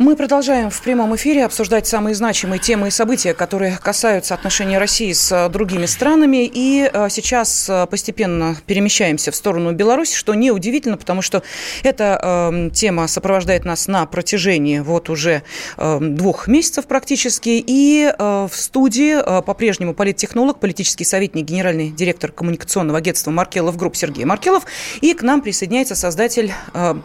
Мы 0.00 0.16
продолжаем 0.16 0.70
в 0.70 0.80
прямом 0.80 1.14
эфире 1.16 1.44
обсуждать 1.44 1.86
самые 1.86 2.14
значимые 2.14 2.58
темы 2.58 2.88
и 2.88 2.90
события, 2.90 3.34
которые 3.34 3.76
касаются 3.76 4.32
отношений 4.32 4.78
России 4.78 5.12
с 5.12 5.30
э, 5.30 5.50
другими 5.50 5.84
странами. 5.84 6.50
И 6.50 6.90
э, 6.90 7.08
сейчас 7.10 7.68
э, 7.68 7.86
постепенно 7.86 8.56
перемещаемся 8.64 9.30
в 9.30 9.36
сторону 9.36 9.72
Беларуси, 9.72 10.16
что 10.16 10.32
неудивительно, 10.32 10.96
потому 10.96 11.20
что 11.20 11.42
эта 11.82 12.18
э, 12.50 12.70
тема 12.72 13.08
сопровождает 13.08 13.66
нас 13.66 13.88
на 13.88 14.06
протяжении 14.06 14.78
вот 14.78 15.10
уже 15.10 15.42
э, 15.76 15.98
двух 16.00 16.48
месяцев 16.48 16.86
практически. 16.86 17.62
И 17.66 18.10
в 18.18 18.50
студии 18.54 19.42
по-прежнему 19.42 19.92
политтехнолог, 19.92 20.60
политический 20.60 21.04
советник, 21.04 21.44
генеральный 21.44 21.90
директор 21.90 22.32
коммуникационного 22.32 23.00
агентства 23.00 23.30
Маркелов 23.30 23.76
Групп 23.76 23.96
Сергей 23.96 24.24
Маркелов. 24.24 24.64
И 25.02 25.12
к 25.12 25.20
нам 25.22 25.42
присоединяется 25.42 25.94
создатель, 25.94 26.54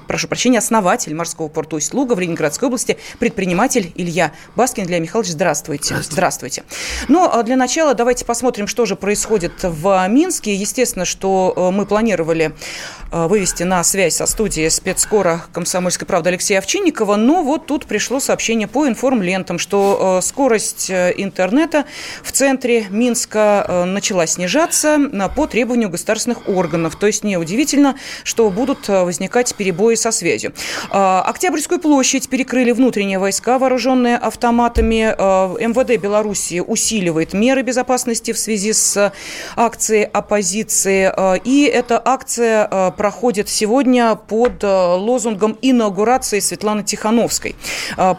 прошу 0.07 0.29
прощения, 0.29 0.59
основатель 0.59 1.13
морского 1.13 1.49
порта 1.49 1.75
Усть-Луга 1.75 2.13
в 2.13 2.19
Ленинградской 2.21 2.67
области 2.67 2.84
области, 2.85 2.97
предприниматель 3.19 3.91
Илья 3.95 4.31
Баскин. 4.55 4.85
Илья 4.85 4.99
Михайлович, 4.99 5.31
здравствуйте. 5.31 5.85
Здравствуйте. 5.85 6.13
здравствуйте. 6.13 6.63
Ну, 7.07 7.27
а 7.31 7.43
для 7.43 7.55
начала 7.55 7.93
давайте 7.93 8.25
посмотрим, 8.25 8.67
что 8.67 8.85
же 8.85 8.95
происходит 8.95 9.53
в 9.63 10.07
Минске. 10.07 10.53
Естественно, 10.53 11.05
что 11.05 11.53
э, 11.55 11.71
мы 11.71 11.85
планировали 11.85 12.53
э, 13.11 13.27
вывести 13.27 13.63
на 13.63 13.83
связь 13.83 14.15
со 14.15 14.25
студией 14.25 14.69
спецскора 14.69 15.45
«Комсомольской 15.53 16.07
правды» 16.07 16.29
Алексея 16.29 16.59
Овчинникова, 16.59 17.15
но 17.15 17.43
вот 17.43 17.65
тут 17.65 17.85
пришло 17.85 18.19
сообщение 18.19 18.67
по 18.67 18.87
информлентам, 18.87 19.59
что 19.59 20.19
э, 20.19 20.25
скорость 20.25 20.91
интернета 20.91 21.85
в 22.23 22.31
центре 22.31 22.85
Минска 22.89 23.85
начала 23.87 24.27
снижаться 24.27 24.99
по 25.35 25.47
требованию 25.47 25.89
государственных 25.89 26.47
органов. 26.47 26.95
То 26.97 27.07
есть 27.07 27.23
неудивительно, 27.23 27.95
что 28.23 28.49
будут 28.49 28.87
возникать 28.87 29.55
перебои 29.55 29.95
со 29.95 30.11
связью. 30.11 30.53
Октябрьскую 30.89 31.79
площадь 31.79 32.29
перекрыли 32.29 32.71
внутренние 32.75 33.19
войска, 33.19 33.57
вооруженные 33.57 34.17
автоматами. 34.17 35.15
Э, 35.17 35.67
МВД 35.67 36.01
Беларуси 36.01 36.59
усиливает 36.59 37.33
меры 37.33 37.63
безопасности 37.63 38.33
в 38.33 38.37
связи 38.37 38.73
с 38.73 39.11
акцией 39.55 40.03
оппозиции. 40.03 41.11
Э, 41.15 41.39
и 41.43 41.63
эта 41.65 42.01
акция 42.03 42.67
э, 42.69 42.91
проходит 42.95 43.49
сегодня 43.49 44.15
под 44.15 44.63
лозунгом 44.63 45.57
инаугурации 45.61 46.39
Светланы 46.39 46.83
Тихановской. 46.83 47.55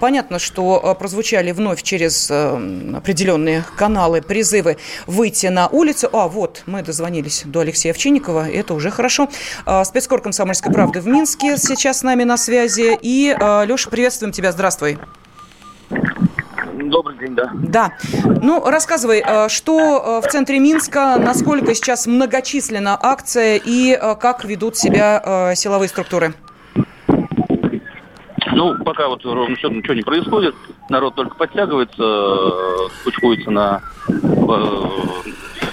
Понятно, 0.01 0.39
что 0.39 0.97
прозвучали 0.99 1.53
вновь 1.53 1.83
через 1.83 2.31
определенные 2.31 3.65
каналы 3.77 4.23
призывы 4.23 4.77
выйти 5.07 5.47
на 5.47 5.69
улицу. 5.69 6.09
А, 6.13 6.29
вот, 6.29 6.63
мы 6.67 6.83
дозвонились 6.83 7.43
до 7.45 7.61
Алексея 7.61 7.93
Овчинникова, 7.93 8.49
это 8.49 8.75
уже 8.75 8.91
хорошо. 8.91 9.29
Спецкор 9.85 10.21
«Комсомольской 10.23 10.73
правды» 10.73 11.01
в 11.01 11.07
Минске 11.07 11.57
сейчас 11.59 12.01
с 12.01 12.03
нами 12.03 12.25
на 12.25 12.37
связи. 12.37 12.99
И, 13.03 13.37
Леша, 13.39 13.91
приветствуем 13.91 14.33
тебя 14.33 14.46
тебя. 14.47 14.53
Здравствуй. 14.53 14.99
Добрый 16.75 17.19
день, 17.19 17.35
да. 17.35 17.51
Да. 17.55 17.93
Ну, 18.43 18.63
рассказывай, 18.65 19.23
э, 19.27 19.49
что 19.49 20.21
э, 20.23 20.27
в 20.27 20.31
центре 20.31 20.61
Минска, 20.61 21.17
насколько 21.19 21.75
сейчас 21.75 22.07
многочисленна 22.07 22.97
акция 23.01 23.61
и 23.65 23.93
э, 23.93 24.15
как 24.15 24.45
ведут 24.45 24.77
себя 24.77 25.53
силовые 25.57 25.89
структуры? 25.89 26.35
Ну, 28.53 28.77
пока 28.85 29.09
вот 29.09 29.25
ровно 29.25 29.57
счетом 29.57 29.79
ничего 29.79 29.95
не 29.95 30.03
происходит. 30.03 30.55
Народ 30.89 31.15
только 31.15 31.35
подтягивается, 31.37 32.91
кучкуется 33.05 33.51
на 33.51 33.83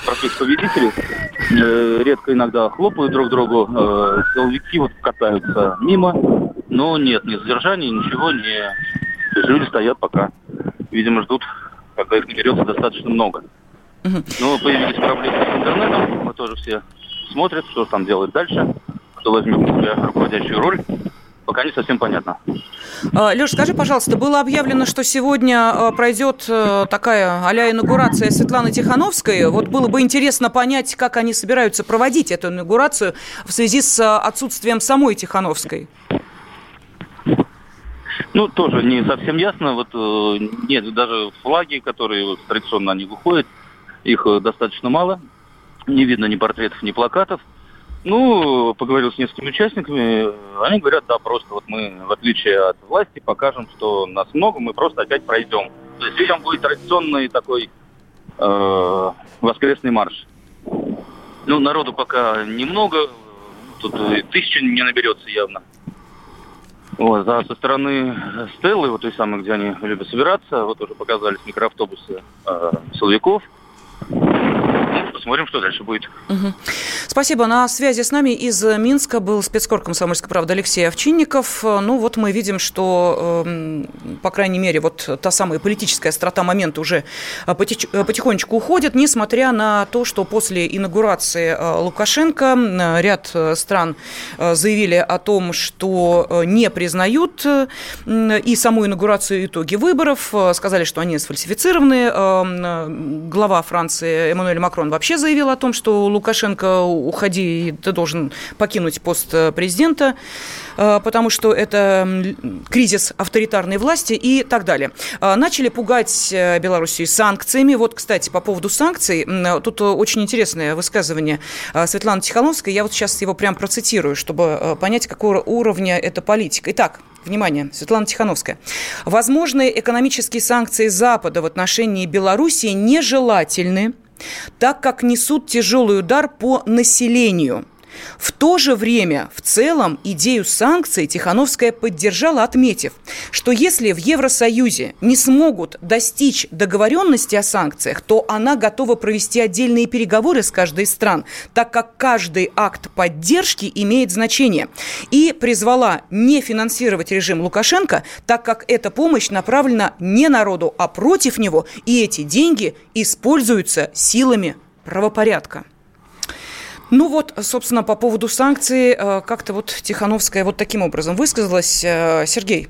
простых 0.05 0.37
победителей. 0.37 0.91
Редко 2.03 2.33
иногда 2.33 2.69
хлопают 2.69 3.11
друг 3.11 3.29
другу. 3.29 3.67
Силовики 4.33 4.79
вот 4.79 4.91
катаются 5.01 5.77
мимо. 5.79 6.42
Но 6.73 6.97
нет, 6.97 7.23
ни 7.23 7.35
задержаний, 7.35 7.91
ничего 7.91 8.31
не... 8.31 8.75
То 9.33 9.39
есть 9.39 9.49
люди 9.49 9.65
стоят 9.65 9.99
пока. 9.99 10.31
Видимо, 10.89 11.21
ждут, 11.21 11.43
когда 11.95 12.17
их 12.17 12.27
наберется 12.27 12.65
достаточно 12.65 13.11
много. 13.11 13.43
Но 14.03 14.57
появились 14.57 14.95
проблемы 14.95 15.37
с 15.37 15.57
интернетом. 15.59 16.25
Мы 16.25 16.33
тоже 16.33 16.55
все 16.55 16.81
смотрят, 17.31 17.63
что 17.71 17.85
там 17.85 18.05
делать 18.05 18.31
дальше. 18.31 18.73
Кто 19.15 19.31
возьмет 19.31 19.59
себя 19.59 19.95
руководящую 19.95 20.59
роль 20.61 20.79
пока 21.45 21.63
не 21.65 21.71
совсем 21.71 21.99
понятно. 21.99 22.37
А, 23.13 23.33
Леш, 23.33 23.51
скажи, 23.51 23.75
пожалуйста, 23.75 24.17
было 24.17 24.39
объявлено, 24.39 24.85
что 24.87 25.03
сегодня 25.03 25.71
а, 25.71 25.91
пройдет 25.91 26.45
э, 26.47 26.85
такая 26.89 27.45
а 27.45 27.53
инаугурация 27.53 28.31
Светланы 28.31 28.71
Тихановской. 28.71 29.47
Вот 29.49 29.67
было 29.67 29.87
бы 29.87 30.01
интересно 30.01 30.49
понять, 30.49 30.95
как 30.95 31.17
они 31.17 31.33
собираются 31.33 31.83
проводить 31.83 32.31
эту 32.31 32.47
инаугурацию 32.47 33.13
в 33.45 33.51
связи 33.51 33.81
с 33.81 34.17
отсутствием 34.17 34.79
самой 34.79 35.13
Тихановской. 35.13 35.87
Ну, 38.33 38.47
тоже 38.47 38.83
не 38.83 39.03
совсем 39.03 39.37
ясно. 39.37 39.73
Вот 39.73 39.89
э, 39.93 40.47
нет, 40.67 40.93
даже 40.93 41.31
флаги, 41.41 41.79
которые 41.79 42.25
вот, 42.25 42.39
традиционно 42.47 42.91
они 42.91 43.05
выходят, 43.05 43.47
их 44.03 44.25
э, 44.25 44.39
достаточно 44.39 44.89
мало. 44.89 45.19
Не 45.87 46.05
видно 46.05 46.25
ни 46.25 46.35
портретов, 46.35 46.81
ни 46.83 46.91
плакатов. 46.91 47.41
Ну, 48.03 48.73
поговорил 48.73 49.13
с 49.13 49.17
несколькими 49.17 49.49
участниками, 49.49 50.27
они 50.65 50.79
говорят, 50.79 51.05
да, 51.07 51.17
просто 51.19 51.53
вот 51.53 51.63
мы, 51.67 52.01
в 52.05 52.11
отличие 52.11 52.59
от 52.59 52.77
власти, 52.89 53.21
покажем, 53.23 53.69
что 53.77 54.05
нас 54.05 54.27
много, 54.33 54.59
мы 54.59 54.73
просто 54.73 55.03
опять 55.03 55.25
пройдем. 55.25 55.71
То 55.99 56.07
есть, 56.07 56.19
видимо, 56.19 56.39
будет 56.39 56.61
традиционный 56.61 57.29
такой 57.29 57.69
э, 58.37 59.11
воскресный 59.39 59.91
марш. 59.91 60.27
Ну, 61.45 61.59
народу 61.59 61.93
пока 61.93 62.43
немного, 62.43 63.09
тут 63.79 63.95
тысячи 64.31 64.61
не 64.61 64.83
наберется 64.83 65.29
явно. 65.29 65.61
Вот, 66.97 67.27
а 67.27 67.43
со 67.43 67.55
стороны 67.55 68.49
Стеллы, 68.57 68.89
вот 68.89 69.01
той 69.01 69.13
самой, 69.13 69.41
где 69.41 69.53
они 69.53 69.75
любят 69.81 70.07
собираться, 70.07 70.63
вот 70.63 70.79
уже 70.81 70.93
показались 70.95 71.39
микроавтобусы 71.45 72.23
э, 72.45 72.71
силовиков. 72.93 73.43
Посмотрим, 75.13 75.47
что 75.47 75.61
дальше 75.61 75.83
будет. 75.83 76.09
Угу. 76.27 76.53
Спасибо. 77.07 77.45
На 77.45 77.67
связи 77.67 78.01
с 78.01 78.11
нами 78.11 78.31
из 78.31 78.63
Минска 78.63 79.19
был 79.19 79.43
спецкор 79.43 79.81
«Комсомольской 79.81 80.27
правды» 80.27 80.53
Алексей 80.53 80.87
Овчинников. 80.87 81.63
Ну 81.63 81.99
вот 81.99 82.17
мы 82.17 82.31
видим, 82.31 82.57
что, 82.59 83.43
эм, 83.45 83.87
по 84.21 84.31
крайней 84.31 84.59
мере, 84.59 84.79
вот 84.79 85.19
та 85.21 85.31
самая 85.31 85.59
политическая 85.59 86.09
острота 86.09 86.43
момента 86.43 86.81
уже 86.81 87.03
э, 87.45 87.53
потихонечку 87.53 88.57
уходит, 88.57 88.95
несмотря 88.95 89.51
на 89.51 89.85
то, 89.85 90.03
что 90.03 90.23
после 90.25 90.65
инаугурации 90.75 91.55
э, 91.57 91.75
Лукашенко 91.77 92.99
ряд 92.99 93.31
э, 93.33 93.55
стран 93.55 93.95
заявили 94.37 94.95
о 94.95 95.19
том, 95.19 95.53
что 95.53 96.43
не 96.45 96.69
признают 96.69 97.45
и 98.05 98.55
саму 98.55 98.85
инаугурацию 98.85 99.45
итоги 99.45 99.75
выборов, 99.75 100.33
сказали, 100.53 100.83
что 100.83 101.01
они 101.01 101.17
сфальсифицированы. 101.19 102.11
Эм, 102.13 103.29
глава 103.29 103.61
Франции 103.61 104.31
Эммануэль 104.31 104.59
Макрон 104.59 104.89
вообще 104.89 105.02
заявил 105.11 105.49
о 105.49 105.55
том, 105.55 105.73
что 105.73 106.05
Лукашенко 106.05 106.81
уходи, 106.81 107.75
ты 107.83 107.91
должен 107.91 108.31
покинуть 108.57 109.01
пост 109.01 109.29
президента, 109.55 110.15
э, 110.77 110.99
потому 111.03 111.29
что 111.29 111.53
это 111.53 112.35
кризис 112.69 113.13
авторитарной 113.17 113.77
власти 113.77 114.13
и 114.13 114.43
так 114.43 114.65
далее. 114.65 114.91
Э, 115.21 115.35
начали 115.35 115.69
пугать 115.69 116.29
э, 116.31 116.59
Белоруссию 116.59 117.07
санкциями. 117.07 117.75
Вот, 117.75 117.93
кстати, 117.93 118.29
по 118.29 118.39
поводу 118.39 118.69
санкций, 118.69 119.25
тут 119.63 119.81
очень 119.81 120.21
интересное 120.21 120.75
высказывание 120.75 121.39
Светланы 121.85 122.21
Тихановской. 122.21 122.73
Я 122.73 122.83
вот 122.83 122.93
сейчас 122.93 123.21
его 123.21 123.33
прям 123.33 123.55
процитирую, 123.55 124.15
чтобы 124.15 124.77
понять, 124.79 125.07
какого 125.07 125.41
уровня 125.41 125.97
это 125.97 126.21
политика. 126.21 126.71
Итак, 126.71 127.01
Внимание, 127.25 127.69
Светлана 127.71 128.05
Тихановская. 128.05 128.57
Возможные 129.05 129.79
экономические 129.79 130.41
санкции 130.41 130.89
Запада 130.89 131.41
в 131.41 131.45
отношении 131.45 132.05
Белоруссии 132.05 132.73
нежелательны 132.73 133.93
так 134.59 134.81
как 134.81 135.03
несут 135.03 135.47
тяжелый 135.47 135.99
удар 135.99 136.27
по 136.27 136.63
населению. 136.65 137.65
В 138.17 138.31
то 138.31 138.57
же 138.57 138.75
время, 138.75 139.29
в 139.35 139.41
целом, 139.41 139.99
идею 140.03 140.45
санкций 140.45 141.07
Тихановская 141.07 141.71
поддержала, 141.71 142.43
отметив, 142.43 142.93
что 143.31 143.51
если 143.51 143.91
в 143.91 143.97
Евросоюзе 143.97 144.95
не 145.01 145.15
смогут 145.15 145.77
достичь 145.81 146.47
договоренности 146.51 147.35
о 147.35 147.43
санкциях, 147.43 148.01
то 148.01 148.25
она 148.27 148.55
готова 148.55 148.95
провести 148.95 149.39
отдельные 149.41 149.87
переговоры 149.87 150.43
с 150.43 150.51
каждой 150.51 150.85
из 150.85 150.91
стран, 150.91 151.25
так 151.53 151.71
как 151.71 151.97
каждый 151.97 152.51
акт 152.55 152.89
поддержки 152.91 153.71
имеет 153.73 154.11
значение. 154.11 154.67
И 155.11 155.33
призвала 155.33 156.01
не 156.09 156.41
финансировать 156.41 157.11
режим 157.11 157.41
Лукашенко, 157.41 158.03
так 158.25 158.43
как 158.43 158.65
эта 158.67 158.91
помощь 158.91 159.29
направлена 159.29 159.93
не 159.99 160.29
народу, 160.29 160.73
а 160.77 160.87
против 160.87 161.37
него, 161.37 161.65
и 161.85 162.03
эти 162.03 162.23
деньги 162.23 162.75
используются 162.93 163.91
силами 163.93 164.55
правопорядка. 164.85 165.65
Ну 166.95 167.09
вот, 167.09 167.33
собственно, 167.41 167.81
по 167.81 167.95
поводу 167.95 168.27
санкций, 168.27 168.95
как-то 168.95 169.53
вот 169.53 169.75
Тихановская 169.81 170.43
вот 170.43 170.57
таким 170.57 170.83
образом 170.83 171.15
высказалась. 171.15 171.79
Сергей, 171.79 172.69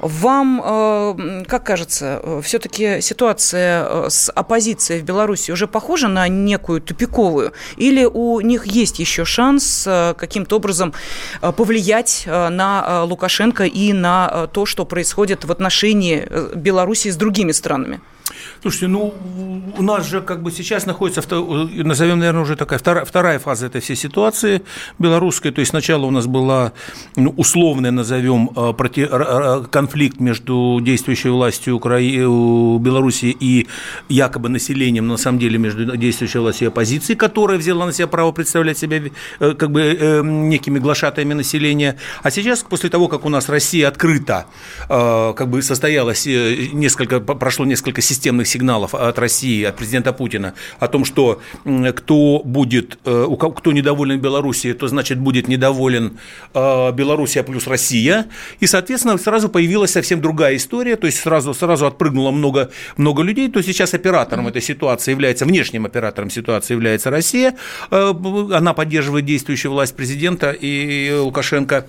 вам, 0.00 0.62
э, 0.64 1.44
как 1.46 1.64
кажется, 1.64 2.20
э, 2.22 2.40
все-таки 2.42 3.00
ситуация 3.00 3.84
э, 3.84 4.06
с 4.08 4.30
оппозицией 4.32 5.00
в 5.02 5.04
Беларуси 5.04 5.50
уже 5.50 5.66
похожа 5.66 6.08
на 6.08 6.28
некую 6.28 6.80
тупиковую? 6.80 7.52
Или 7.76 8.04
у 8.04 8.40
них 8.40 8.66
есть 8.66 8.98
еще 8.98 9.24
шанс 9.24 9.86
каким-то 10.16 10.56
образом 10.56 10.94
повлиять 11.40 12.24
на 12.26 13.04
Лукашенко 13.04 13.64
и 13.64 13.92
на 13.92 14.48
то, 14.52 14.66
что 14.66 14.84
происходит 14.84 15.44
в 15.44 15.52
отношении 15.52 16.26
Беларуси 16.54 17.10
с 17.10 17.16
другими 17.16 17.52
странами? 17.52 18.00
Слушайте, 18.62 18.88
ну, 18.88 19.14
у 19.78 19.82
нас 19.82 20.06
же 20.06 20.20
как 20.20 20.42
бы 20.42 20.50
сейчас 20.50 20.86
находится, 20.86 21.22
назовем, 21.22 22.18
наверное, 22.18 22.42
уже 22.42 22.56
такая 22.56 22.78
вторая, 22.78 23.04
вторая 23.04 23.38
фаза 23.38 23.66
этой 23.66 23.80
всей 23.80 23.96
ситуации 23.96 24.62
белорусской. 24.98 25.50
То 25.50 25.60
есть 25.60 25.70
сначала 25.70 26.04
у 26.06 26.10
нас 26.10 26.26
была 26.26 26.72
ну, 27.16 27.32
условная, 27.36 27.90
назовем, 27.90 28.50
э, 28.54 28.72
проти... 28.74 29.08
конфликт 29.70 30.20
между 30.20 30.78
действующей 30.82 31.30
властью 31.30 31.76
Укра... 31.76 31.98
Беларуси 32.00 33.36
и 33.40 33.66
якобы 34.08 34.48
населением, 34.48 35.08
на 35.08 35.16
самом 35.16 35.38
деле 35.38 35.58
между 35.58 35.96
действующей 35.96 36.40
властью 36.40 36.66
и 36.66 36.68
оппозицией, 36.68 37.16
которая 37.16 37.58
взяла 37.58 37.86
на 37.86 37.92
себя 37.92 38.08
право 38.08 38.32
представлять 38.32 38.78
себя 38.78 39.00
э, 39.40 39.54
как 39.54 39.70
бы 39.70 39.80
э, 39.80 40.22
некими 40.22 40.78
глашатаями 40.78 41.32
населения. 41.32 41.96
А 42.22 42.30
сейчас, 42.30 42.62
после 42.62 42.90
того, 42.90 43.08
как 43.08 43.24
у 43.24 43.28
нас 43.28 43.48
Россия 43.48 43.88
открыта, 43.88 44.46
как 44.88 45.48
бы 45.48 45.62
состоялась 45.62 46.26
несколько, 46.26 47.20
прошло 47.20 47.64
несколько 47.64 48.02
систем 48.02 48.20
системных 48.20 48.46
сигналов 48.50 48.94
от 48.94 49.18
России, 49.18 49.64
от 49.64 49.76
президента 49.76 50.12
Путина 50.12 50.54
о 50.78 50.88
том, 50.88 51.04
что 51.04 51.40
кто 51.96 52.42
будет, 52.44 52.98
э, 53.04 53.26
кто 53.56 53.72
недоволен 53.72 54.20
Белоруссией, 54.20 54.74
то 54.74 54.88
значит 54.88 55.18
будет 55.18 55.48
недоволен 55.48 56.18
э, 56.54 56.92
Белоруссия 56.92 57.42
плюс 57.42 57.66
Россия. 57.66 58.26
И, 58.60 58.66
соответственно, 58.66 59.16
сразу 59.18 59.48
появилась 59.48 59.92
совсем 59.92 60.20
другая 60.20 60.56
история, 60.56 60.96
то 60.96 61.06
есть 61.06 61.18
сразу, 61.18 61.54
сразу 61.54 61.86
отпрыгнуло 61.86 62.30
много, 62.30 62.70
много 62.96 63.22
людей. 63.22 63.48
То 63.48 63.62
сейчас 63.62 63.94
оператором 63.94 64.48
этой 64.48 64.62
ситуации 64.62 65.12
является, 65.12 65.44
внешним 65.44 65.86
оператором 65.86 66.30
ситуации 66.30 66.74
является 66.74 67.10
Россия. 67.10 67.56
Э, 67.90 68.12
она 68.52 68.74
поддерживает 68.74 69.24
действующую 69.24 69.72
власть 69.72 69.96
президента 69.96 70.50
и 70.50 71.12
Лукашенко. 71.12 71.86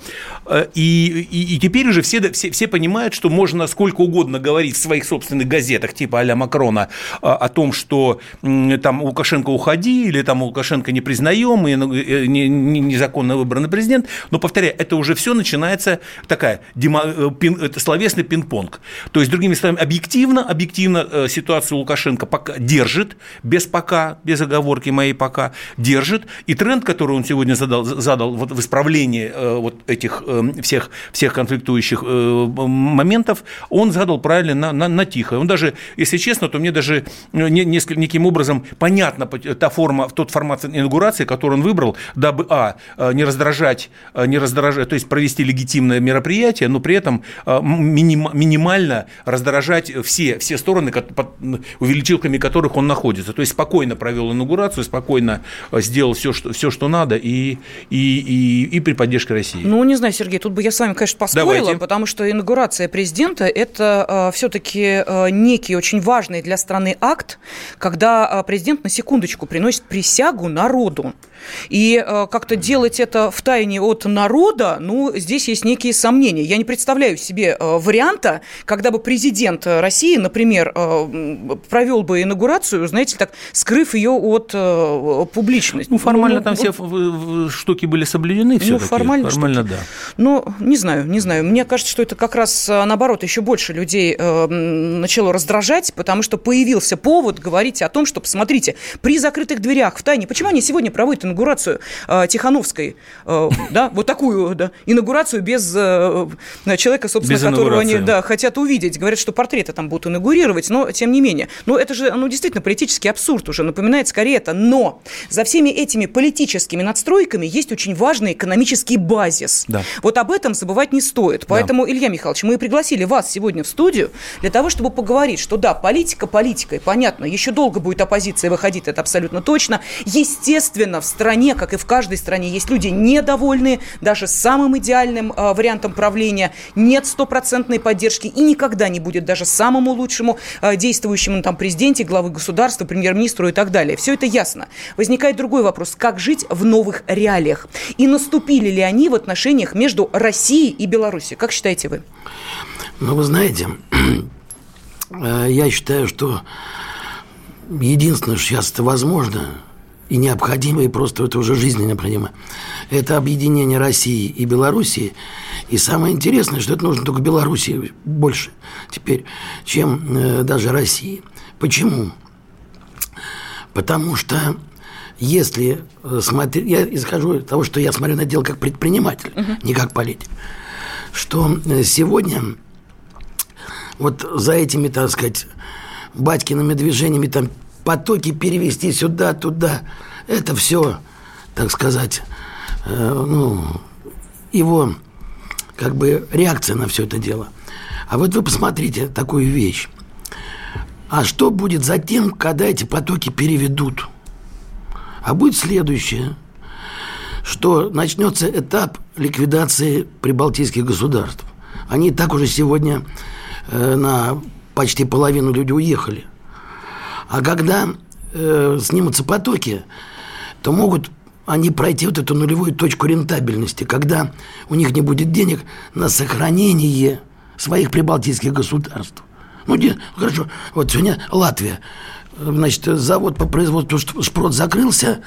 И, 0.74 1.28
и, 1.32 1.56
и 1.56 1.60
теперь 1.60 1.88
уже 1.90 2.02
все, 2.02 2.32
все, 2.32 2.52
все 2.52 2.68
понимают, 2.68 3.14
что 3.14 3.30
можно 3.30 3.68
сколько 3.68 4.02
угодно 4.02 4.40
говорить 4.40 4.76
в 4.76 4.80
своих 4.80 5.06
собственных 5.06 5.48
газетах, 5.48 5.94
типа 5.94 6.20
а 6.20 6.24
Макрона 6.52 6.90
а, 7.22 7.36
о 7.36 7.50
том, 7.50 7.72
что 7.72 8.20
там 8.42 9.02
Лукашенко 9.02 9.50
уходи, 9.50 10.08
или 10.08 10.22
там 10.22 10.44
Лукашенко 10.44 10.92
не 10.92 11.02
признаем, 11.02 11.68
и 11.68 11.76
ну, 11.76 11.94
э, 11.94 12.26
незаконно 12.26 13.38
выбранный 13.38 13.70
президент. 13.70 14.08
Но, 14.32 14.40
повторяю, 14.40 14.76
это 14.78 14.96
уже 14.96 15.16
все 15.16 15.34
начинается 15.34 16.00
такая 16.28 16.62
демо, 16.76 17.04
э, 17.06 17.30
пин, 17.40 17.62
это 17.62 17.80
словесный 17.80 18.24
пинг-понг. 18.24 18.82
То 19.12 19.22
есть, 19.22 19.32
другими 19.32 19.54
словами, 19.54 19.80
объективно, 19.80 20.44
объективно 20.44 21.08
э, 21.10 21.28
ситуацию 21.30 21.78
Лукашенко 21.78 22.26
пока 22.26 22.58
держит, 22.58 23.18
без 23.44 23.66
пока, 23.66 24.18
без 24.24 24.42
оговорки 24.42 24.90
моей 24.90 25.14
пока, 25.14 25.54
держит. 25.78 26.24
И 26.48 26.56
тренд, 26.56 26.84
который 26.84 27.16
он 27.16 27.24
сегодня 27.24 27.56
задал, 27.56 27.84
задал 27.84 28.34
вот 28.34 28.52
в 28.52 28.60
исправлении 28.60 29.32
вот 29.60 29.76
этих 29.88 30.24
всех, 30.62 30.90
всех 31.12 31.34
конфликтующих 31.34 32.04
моментов, 32.04 33.44
он 33.70 33.92
задал 33.92 34.20
правильно 34.20 34.56
на, 34.56 34.72
на, 34.74 34.88
на 34.88 35.06
тихо. 35.06 35.40
Он 35.40 35.48
даже, 35.48 35.74
если 35.98 36.18
если 36.18 36.41
честно, 36.42 36.50
то 36.50 36.60
мне 36.60 36.72
даже 36.72 37.06
ну, 37.34 37.48
несколько, 37.48 38.00
неким 38.00 38.26
образом 38.26 38.66
понятна 38.80 39.26
та 39.28 39.70
форма, 39.70 40.10
тот 40.10 40.32
формат 40.32 40.66
инаугурации, 40.66 41.26
который 41.26 41.54
он 41.54 41.62
выбрал, 41.62 41.96
дабы, 42.16 42.46
а, 42.50 42.76
э, 42.98 43.14
не 43.14 43.24
раздражать, 43.24 43.90
э, 44.14 44.26
не 44.26 44.40
раздражать, 44.40 44.90
то 44.90 44.96
есть 44.96 45.08
провести 45.08 45.44
легитимное 45.44 46.00
мероприятие, 46.00 46.70
но 46.70 46.80
при 46.80 46.96
этом 46.96 47.24
э, 47.46 47.60
миним, 47.62 48.30
минимально 48.34 49.06
раздражать 49.26 49.92
все, 50.04 50.40
все 50.40 50.58
стороны, 50.58 50.92
увеличилками 51.80 52.38
которых 52.38 52.78
он 52.78 52.88
находится. 52.88 53.34
То 53.34 53.42
есть 53.42 53.52
спокойно 53.52 53.96
провел 53.96 54.32
инаугурацию, 54.32 54.84
спокойно 54.84 55.42
сделал 55.72 56.14
все, 56.14 56.34
что, 56.34 56.52
все, 56.54 56.72
что 56.72 56.88
надо, 56.88 57.16
и, 57.16 57.58
и, 57.90 58.20
и, 58.20 58.78
и 58.78 58.80
при 58.80 58.94
поддержке 58.94 59.34
России. 59.34 59.62
Ну, 59.64 59.84
не 59.84 59.96
знаю, 59.96 60.14
Сергей, 60.14 60.40
тут 60.40 60.54
бы 60.54 60.64
я 60.64 60.72
с 60.72 60.80
вами, 60.80 60.94
конечно, 60.94 61.20
поспорила, 61.20 61.54
Давайте. 61.54 61.80
потому 61.80 62.06
что 62.06 62.30
инаугурация 62.30 62.88
президента– 62.88 63.46
это 63.46 64.06
э, 64.08 64.32
все-таки 64.36 65.04
э, 65.06 65.30
некий 65.30 65.76
очень 65.76 66.02
важный 66.02 66.31
для 66.40 66.56
страны 66.56 66.96
акт, 67.02 67.40
когда 67.78 68.26
а, 68.26 68.44
президент 68.44 68.84
на 68.84 68.90
секундочку 68.90 69.46
приносит 69.46 69.84
присягу 69.84 70.48
народу. 70.48 71.14
И 71.70 72.04
э, 72.06 72.28
как-то 72.30 72.56
делать 72.56 73.00
это 73.00 73.32
в 73.32 73.42
тайне 73.42 73.82
от 73.82 74.06
народа, 74.06 74.78
ну, 74.80 75.12
здесь 75.16 75.48
есть 75.48 75.66
некие 75.66 75.94
сомнения. 75.94 76.44
Я 76.44 76.58
не 76.58 76.64
представляю 76.64 77.18
себе 77.18 77.58
э, 77.60 77.78
варианта, 77.80 78.42
когда 78.66 78.92
бы 78.92 79.00
президент 79.00 79.66
России, 79.66 80.18
например, 80.18 80.72
провел 81.70 82.04
бы 82.04 82.22
инаугурацию, 82.22 82.88
знаете, 82.88 83.18
так, 83.18 83.32
скрыв 83.52 83.94
ее 83.96 84.12
от 84.12 84.52
публичности. 85.32 85.92
Ну, 85.92 85.98
формально 85.98 86.40
ну, 86.40 86.44
там 86.44 86.56
вот, 86.56 86.74
все 86.76 87.50
штуки 87.50 87.86
были 87.86 88.04
соблюдены 88.04 88.60
все 88.60 88.74
Ну, 88.74 88.80
формально, 88.80 89.30
формально 89.30 89.64
да. 89.64 89.78
Ну, 90.18 90.46
не 90.60 90.78
знаю, 90.78 91.08
не 91.08 91.20
знаю. 91.20 91.44
Мне 91.44 91.66
кажется, 91.66 91.92
что 91.92 92.04
это 92.04 92.16
как 92.16 92.36
раз 92.36 92.68
наоборот, 92.68 93.24
еще 93.24 93.42
больше 93.42 93.74
людей 93.74 94.16
начало 94.18 95.34
раздражать, 95.34 95.94
потому 95.96 96.21
что 96.22 96.38
появился 96.38 96.98
повод 96.98 97.40
говорить 97.40 97.82
о 97.82 97.90
том, 97.90 98.06
что, 98.06 98.22
посмотрите, 98.22 98.76
при 99.02 99.18
закрытых 99.18 99.60
дверях 99.60 99.98
в 99.98 100.04
тайне, 100.04 100.28
почему 100.28 100.50
они 100.50 100.62
сегодня 100.62 100.92
проводят 100.92 101.26
инаугурацию 101.26 101.80
э, 102.08 102.28
Тихановской, 102.28 102.96
э, 103.26 103.50
да, 103.72 103.90
вот 103.94 104.06
такую, 104.06 104.56
да, 104.56 104.72
инаугурацию 104.86 105.42
без 105.42 105.74
э, 105.76 106.28
человека, 106.78 107.08
собственно, 107.08 107.38
без 107.38 107.44
которого 107.44 107.80
они, 107.80 107.98
да, 107.98 108.22
хотят 108.22 108.58
увидеть. 108.58 109.00
Говорят, 109.00 109.20
что 109.20 109.32
портреты 109.32 109.74
там 109.74 109.90
будут 109.90 110.08
инаугурировать, 110.08 110.70
но 110.70 110.92
тем 110.92 111.12
не 111.12 111.22
менее. 111.22 111.48
Ну, 111.66 111.78
это 111.78 111.94
же, 111.94 112.12
ну, 112.12 112.28
действительно, 112.28 112.62
политический 112.62 113.10
абсурд 113.10 113.48
уже, 113.50 113.64
напоминает 113.64 114.08
скорее 114.08 114.38
это. 114.38 114.54
Но 114.54 115.02
за 115.30 115.44
всеми 115.44 115.70
этими 115.70 116.06
политическими 116.06 116.82
надстройками 116.82 117.46
есть 117.46 117.72
очень 117.72 117.96
важный 117.96 118.34
экономический 118.34 118.98
базис. 118.98 119.66
Да. 119.68 119.84
Вот 120.02 120.18
об 120.18 120.32
этом 120.32 120.54
забывать 120.54 120.94
не 120.94 121.02
стоит. 121.02 121.46
Поэтому, 121.48 121.86
да. 121.86 121.92
Илья 121.92 122.10
Михайлович, 122.10 122.44
мы 122.44 122.58
пригласили 122.58 123.04
вас 123.04 123.32
сегодня 123.32 123.64
в 123.64 123.68
студию 123.68 124.12
для 124.42 124.50
того, 124.50 124.70
чтобы 124.70 124.90
поговорить, 124.90 125.40
что 125.40 125.58
да, 125.58 125.74
политика 125.74 126.11
политикой, 126.28 126.80
понятно, 126.80 127.26
еще 127.26 127.52
долго 127.52 127.80
будет 127.80 128.02
оппозиция 128.02 128.50
выходить, 128.50 128.88
это 128.88 129.02
абсолютно 129.02 129.42
точно. 129.42 129.82
Естественно, 130.06 131.02
в 131.02 131.06
стране, 131.06 131.56
как 131.56 131.74
и 131.74 131.78
в 131.78 131.86
каждой 131.86 132.18
стране, 132.18 132.50
есть 132.50 132.70
люди 132.70 132.88
недовольные 132.88 133.80
даже 134.02 134.28
самым 134.28 134.78
идеальным 134.78 135.32
э, 135.32 135.54
вариантом 135.54 135.94
правления. 135.94 136.54
Нет 136.76 137.06
стопроцентной 137.06 137.80
поддержки 137.80 138.28
и 138.28 138.42
никогда 138.42 138.90
не 138.90 139.00
будет 139.00 139.26
даже 139.26 139.46
самому 139.46 139.92
лучшему 139.92 140.38
э, 140.62 140.76
действующему 140.76 141.42
там 141.42 141.56
президенте, 141.56 142.04
главы 142.04 142.30
государства, 142.30 142.86
премьер-министру 142.86 143.48
и 143.48 143.52
так 143.52 143.72
далее. 143.72 143.98
Все 143.98 144.14
это 144.14 144.26
ясно. 144.26 144.68
Возникает 144.98 145.36
другой 145.36 145.64
вопрос. 145.64 145.96
Как 145.98 146.20
жить 146.20 146.46
в 146.50 146.66
новых 146.66 147.04
реалиях? 147.08 147.68
И 147.98 148.08
наступили 148.08 148.70
ли 148.70 148.82
они 148.82 149.10
в 149.10 149.16
отношениях 149.16 149.74
между 149.74 150.10
Россией 150.14 150.72
и 150.72 150.86
Беларусью? 150.86 151.38
Как 151.38 151.52
считаете 151.52 151.90
вы? 151.90 152.04
Ну, 153.00 153.16
вы 153.16 153.24
знаете, 153.24 153.68
я 155.14 155.70
считаю, 155.70 156.08
что 156.08 156.42
единственное, 157.70 158.38
что 158.38 158.48
сейчас 158.48 158.72
это 158.72 158.84
возможно– 158.84 159.52
и 160.12 160.18
необходимо, 160.18 160.84
и 160.84 160.90
просто 160.90 161.24
это 161.24 161.40
уже 161.40 161.56
жизненно 161.56 161.88
необходимо. 161.88 162.32
Это 162.90 163.16
объединение 163.16 163.80
России 163.80 164.28
и 164.28 164.44
Белоруссии. 164.44 165.14
И 165.70 165.78
самое 165.78 166.14
интересное, 166.14 166.60
что 166.60 166.74
это 166.74 166.84
нужно 166.84 167.06
только 167.06 167.22
Белоруссии 167.22 167.94
больше 168.04 168.50
теперь, 168.92 169.24
чем 169.64 170.18
э, 170.18 170.44
даже 170.44 170.74
России. 170.74 171.24
Почему? 171.60 172.12
Потому 173.74 174.18
что 174.18 174.58
если 175.18 175.80
э, 176.04 176.20
смотреть, 176.22 176.70
я 176.70 176.84
исхожу 176.94 177.36
из 177.36 177.46
того, 177.46 177.64
что 177.64 177.80
я 177.80 177.94
смотрю 177.94 178.18
на 178.18 178.26
дело 178.26 178.44
как 178.44 178.58
предприниматель, 178.58 179.32
uh-huh. 179.34 179.60
не 179.64 179.74
как 179.74 179.94
политик, 179.94 180.28
что 181.14 181.58
э, 181.66 181.84
сегодня 181.84 182.58
вот 184.02 184.28
за 184.36 184.54
этими, 184.54 184.88
так 184.88 185.10
сказать, 185.10 185.48
батькиными 186.14 186.74
движениями 186.74 187.28
там 187.28 187.50
потоки 187.84 188.32
перевести 188.32 188.92
сюда, 188.92 189.34
туда. 189.34 189.84
Это 190.28 190.56
все, 190.56 190.98
так 191.56 191.72
сказать, 191.72 192.24
э, 192.86 193.26
ну, 193.28 193.64
его 194.52 194.96
как 195.76 195.96
бы 195.96 196.28
реакция 196.32 196.76
на 196.76 196.88
все 196.88 197.04
это 197.04 197.18
дело. 197.18 197.50
А 198.08 198.18
вот 198.18 198.34
вы 198.34 198.42
посмотрите 198.42 199.08
такую 199.08 199.50
вещь. 199.50 199.88
А 201.10 201.24
что 201.24 201.52
будет 201.52 201.86
затем, 201.86 202.32
когда 202.32 202.66
эти 202.66 202.84
потоки 202.84 203.30
переведут? 203.30 204.08
А 205.24 205.34
будет 205.34 205.56
следующее, 205.56 206.36
что 207.44 207.90
начнется 207.90 208.50
этап 208.50 208.98
ликвидации 209.16 210.08
прибалтийских 210.22 210.86
государств. 210.86 211.44
Они 211.90 212.12
так 212.12 212.34
уже 212.34 212.48
сегодня 212.48 213.04
на 213.70 214.42
почти 214.74 215.06
половину 215.06 215.52
людей 215.52 215.74
уехали. 215.74 216.26
А 217.30 217.42
когда 217.42 217.90
э, 218.34 218.80
снимутся 218.82 219.24
потоки, 219.24 219.84
то 220.62 220.72
могут 220.72 221.10
они 221.46 221.72
пройти 221.72 222.06
вот 222.06 222.18
эту 222.18 222.36
нулевую 222.36 222.74
точку 222.74 223.08
рентабельности, 223.08 223.84
когда 223.84 224.32
у 224.70 224.76
них 224.76 224.92
не 224.92 225.02
будет 225.02 225.32
денег 225.32 225.62
на 225.94 226.08
сохранение 226.08 227.22
своих 227.58 227.92
прибалтийских 227.92 228.54
государств. 228.54 229.24
Ну, 229.68 229.76
где, 229.76 229.98
хорошо, 230.16 230.48
вот 230.74 230.92
сегодня 230.92 231.22
Латвия. 231.32 231.80
Значит, 232.38 232.86
завод 232.86 233.38
по 233.38 233.48
производству 233.48 233.98
шпрот 234.22 234.54
закрылся, 234.54 235.22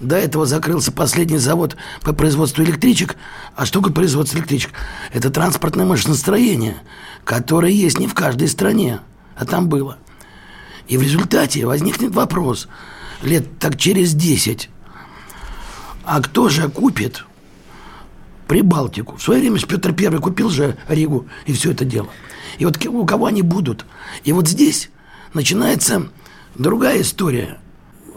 до 0.00 0.16
этого 0.16 0.46
закрылся 0.46 0.92
последний 0.92 1.38
завод 1.38 1.76
по 2.02 2.12
производству 2.12 2.62
электричек. 2.62 3.16
А 3.56 3.66
что 3.66 3.80
такое 3.80 3.94
производство 3.94 4.38
электричек? 4.38 4.72
Это 5.12 5.30
транспортное 5.30 5.86
машиностроение, 5.86 6.76
которое 7.24 7.72
есть 7.72 7.98
не 7.98 8.06
в 8.06 8.14
каждой 8.14 8.48
стране, 8.48 9.00
а 9.36 9.44
там 9.44 9.68
было. 9.68 9.98
И 10.86 10.96
в 10.96 11.02
результате 11.02 11.66
возникнет 11.66 12.14
вопрос 12.14 12.68
лет 13.22 13.58
так 13.58 13.76
через 13.76 14.14
10. 14.14 14.70
А 16.04 16.22
кто 16.22 16.48
же 16.48 16.68
купит 16.68 17.24
Прибалтику? 18.46 19.16
В 19.16 19.22
свое 19.22 19.40
время 19.40 19.58
Петр 19.58 19.92
Первый 19.92 20.20
купил 20.20 20.48
же 20.48 20.76
Ригу 20.88 21.26
и 21.44 21.52
все 21.52 21.72
это 21.72 21.84
дело. 21.84 22.08
И 22.58 22.64
вот 22.64 22.84
у 22.86 23.04
кого 23.04 23.26
они 23.26 23.42
будут? 23.42 23.84
И 24.24 24.32
вот 24.32 24.48
здесь 24.48 24.90
начинается 25.34 26.08
другая 26.54 27.02
история– 27.02 27.58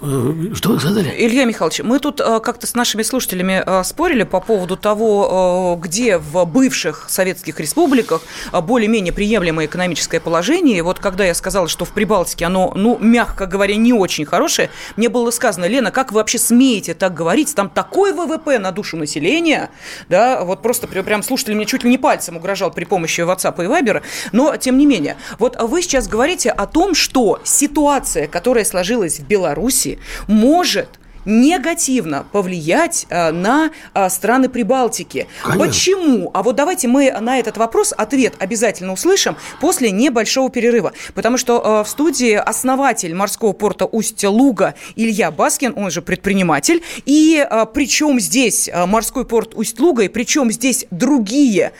что 0.01 0.69
вы 0.69 0.79
сказали? 0.79 1.13
Илья 1.15 1.45
Михайлович, 1.45 1.81
мы 1.83 1.99
тут 1.99 2.21
э, 2.21 2.39
как-то 2.39 2.65
с 2.65 2.73
нашими 2.73 3.03
слушателями 3.03 3.61
э, 3.63 3.83
спорили 3.83 4.23
по 4.23 4.39
поводу 4.39 4.75
того, 4.75 5.77
где 5.79 6.17
в 6.17 6.43
бывших 6.45 7.05
советских 7.07 7.59
республиках 7.59 8.21
более-менее 8.51 9.13
приемлемое 9.13 9.67
экономическое 9.67 10.19
положение. 10.19 10.81
Вот 10.81 10.99
когда 10.99 11.23
я 11.23 11.35
сказала, 11.35 11.67
что 11.67 11.85
в 11.85 11.91
Прибалтике 11.91 12.45
оно, 12.45 12.73
ну, 12.75 12.97
мягко 12.99 13.45
говоря, 13.45 13.75
не 13.75 13.93
очень 13.93 14.25
хорошее, 14.25 14.71
мне 14.95 15.07
было 15.07 15.29
сказано, 15.29 15.65
Лена, 15.65 15.91
как 15.91 16.11
вы 16.11 16.17
вообще 16.17 16.39
смеете 16.39 16.95
так 16.95 17.13
говорить? 17.13 17.53
Там 17.53 17.69
такой 17.69 18.11
ВВП 18.11 18.57
на 18.57 18.71
душу 18.71 18.97
населения, 18.97 19.69
да, 20.09 20.43
вот 20.43 20.63
просто 20.63 20.87
прям 20.87 21.21
слушатель 21.21 21.53
мне 21.53 21.65
чуть 21.65 21.83
ли 21.83 21.89
не 21.89 21.99
пальцем 21.99 22.37
угрожал 22.37 22.71
при 22.71 22.85
помощи 22.85 23.21
WhatsApp 23.21 23.63
и 23.63 23.67
Viber, 23.67 24.01
но 24.31 24.57
тем 24.57 24.77
не 24.79 24.87
менее. 24.87 25.17
Вот 25.37 25.61
вы 25.61 25.83
сейчас 25.83 26.07
говорите 26.07 26.49
о 26.49 26.65
том, 26.65 26.95
что 26.95 27.39
ситуация, 27.43 28.27
которая 28.27 28.65
сложилась 28.65 29.19
в 29.19 29.27
Беларуси, 29.27 29.90
может 30.27 30.87
негативно 31.25 32.25
повлиять 32.31 33.05
а, 33.09 33.31
на 33.31 33.71
а, 33.93 34.09
страны 34.09 34.49
Прибалтики. 34.49 35.27
Конечно. 35.43 35.65
Почему? 35.65 36.31
А 36.33 36.43
вот 36.43 36.55
давайте 36.55 36.87
мы 36.87 37.11
на 37.19 37.37
этот 37.37 37.57
вопрос 37.57 37.93
ответ 37.95 38.33
обязательно 38.39 38.93
услышим 38.93 39.35
после 39.59 39.91
небольшого 39.91 40.49
перерыва. 40.49 40.93
Потому 41.13 41.37
что 41.37 41.61
а, 41.63 41.83
в 41.83 41.89
студии 41.89 42.33
основатель 42.33 43.13
морского 43.13 43.53
порта 43.53 43.85
Усть-Луга 43.85 44.75
Илья 44.95 45.31
Баскин, 45.31 45.73
он 45.75 45.91
же 45.91 46.01
предприниматель. 46.01 46.81
И 47.05 47.45
причем 47.73 48.19
здесь 48.19 48.69
морской 48.73 49.25
порт 49.25 49.53
Усть-Луга, 49.55 50.03
и 50.03 50.07
причем 50.07 50.51
здесь 50.51 50.85
другие 50.91 51.71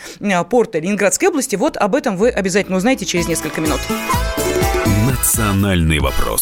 порты 0.49 0.79
Ленинградской 0.79 1.29
области, 1.29 1.55
вот 1.55 1.77
об 1.77 1.95
этом 1.95 2.17
вы 2.17 2.29
обязательно 2.29 2.77
узнаете 2.77 3.05
через 3.05 3.27
несколько 3.27 3.61
минут. 3.61 3.79
Национальный 5.07 5.99
вопрос. 5.99 6.41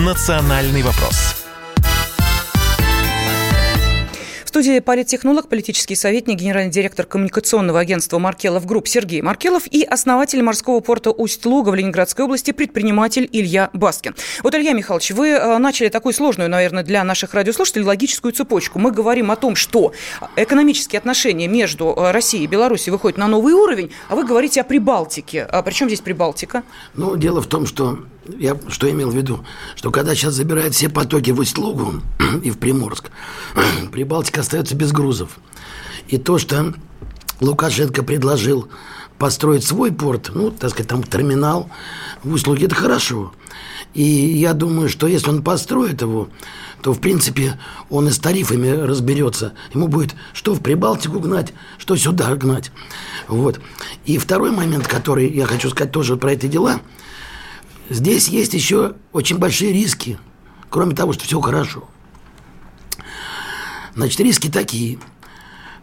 «Национальный 0.00 0.80
вопрос» 0.80 1.40
студии 4.50 4.80
политтехнолог, 4.80 5.48
политический 5.48 5.94
советник, 5.94 6.36
генеральный 6.36 6.72
директор 6.72 7.06
коммуникационного 7.06 7.78
агентства 7.78 8.18
«Маркелов 8.18 8.66
Групп» 8.66 8.88
Сергей 8.88 9.22
Маркелов 9.22 9.62
и 9.66 9.84
основатель 9.84 10.42
морского 10.42 10.80
порта 10.80 11.12
Усть-Луга 11.12 11.70
в 11.70 11.74
Ленинградской 11.76 12.24
области 12.24 12.50
предприниматель 12.50 13.28
Илья 13.32 13.70
Баскин. 13.72 14.16
Вот, 14.42 14.54
Илья 14.54 14.72
Михайлович, 14.72 15.12
вы 15.12 15.28
э, 15.28 15.58
начали 15.58 15.88
такую 15.88 16.12
сложную, 16.12 16.50
наверное, 16.50 16.82
для 16.82 17.04
наших 17.04 17.32
радиослушателей 17.32 17.84
логическую 17.84 18.32
цепочку. 18.32 18.80
Мы 18.80 18.90
говорим 18.90 19.30
о 19.30 19.36
том, 19.36 19.54
что 19.54 19.92
экономические 20.34 20.98
отношения 20.98 21.46
между 21.46 21.94
э, 21.96 22.10
Россией 22.10 22.44
и 22.44 22.46
Беларусью 22.46 22.92
выходят 22.92 23.18
на 23.18 23.28
новый 23.28 23.54
уровень, 23.54 23.92
а 24.08 24.16
вы 24.16 24.26
говорите 24.26 24.60
о 24.60 24.64
Прибалтике. 24.64 25.44
А 25.44 25.62
при 25.62 25.72
чем 25.72 25.88
здесь 25.88 26.00
Прибалтика? 26.00 26.64
Ну, 26.94 27.16
дело 27.16 27.40
в 27.40 27.46
том, 27.46 27.66
что 27.66 28.00
я 28.38 28.56
что 28.68 28.90
имел 28.90 29.10
в 29.10 29.16
виду? 29.16 29.44
Что 29.76 29.90
когда 29.90 30.14
сейчас 30.14 30.34
забирают 30.34 30.74
все 30.74 30.88
потоки 30.88 31.30
в 31.30 31.40
Усть-Лугу 31.40 32.02
и 32.42 32.50
в 32.50 32.58
Приморск, 32.58 33.10
Прибалтика 33.92 34.40
остается 34.40 34.74
без 34.74 34.92
грузов. 34.92 35.38
И 36.08 36.18
то, 36.18 36.38
что 36.38 36.74
Лукашенко 37.40 38.02
предложил 38.02 38.68
построить 39.18 39.64
свой 39.64 39.92
порт, 39.92 40.30
ну, 40.34 40.50
так 40.50 40.70
сказать, 40.70 40.88
там 40.88 41.02
терминал 41.02 41.70
в 42.22 42.32
Усть-Луге, 42.32 42.66
это 42.66 42.74
хорошо. 42.74 43.32
И 43.92 44.02
я 44.02 44.54
думаю, 44.54 44.88
что 44.88 45.06
если 45.06 45.28
он 45.28 45.42
построит 45.42 46.00
его, 46.00 46.28
то, 46.82 46.92
в 46.92 47.00
принципе, 47.00 47.58
он 47.90 48.08
и 48.08 48.10
с 48.10 48.18
тарифами 48.18 48.68
разберется. 48.68 49.52
Ему 49.74 49.88
будет 49.88 50.14
что 50.32 50.54
в 50.54 50.60
Прибалтику 50.60 51.20
гнать, 51.20 51.52
что 51.76 51.96
сюда 51.96 52.34
гнать. 52.36 52.70
Вот. 53.28 53.60
И 54.06 54.16
второй 54.16 54.52
момент, 54.52 54.86
который 54.86 55.30
я 55.30 55.46
хочу 55.46 55.70
сказать 55.70 55.92
тоже 55.92 56.16
про 56.16 56.32
эти 56.32 56.46
дела– 56.46 56.80
Здесь 57.90 58.28
есть 58.28 58.54
еще 58.54 58.94
очень 59.12 59.38
большие 59.38 59.72
риски, 59.72 60.16
кроме 60.70 60.94
того, 60.94 61.12
что 61.12 61.24
все 61.24 61.40
хорошо. 61.40 61.88
Значит, 63.96 64.20
риски 64.20 64.48
такие. 64.48 65.00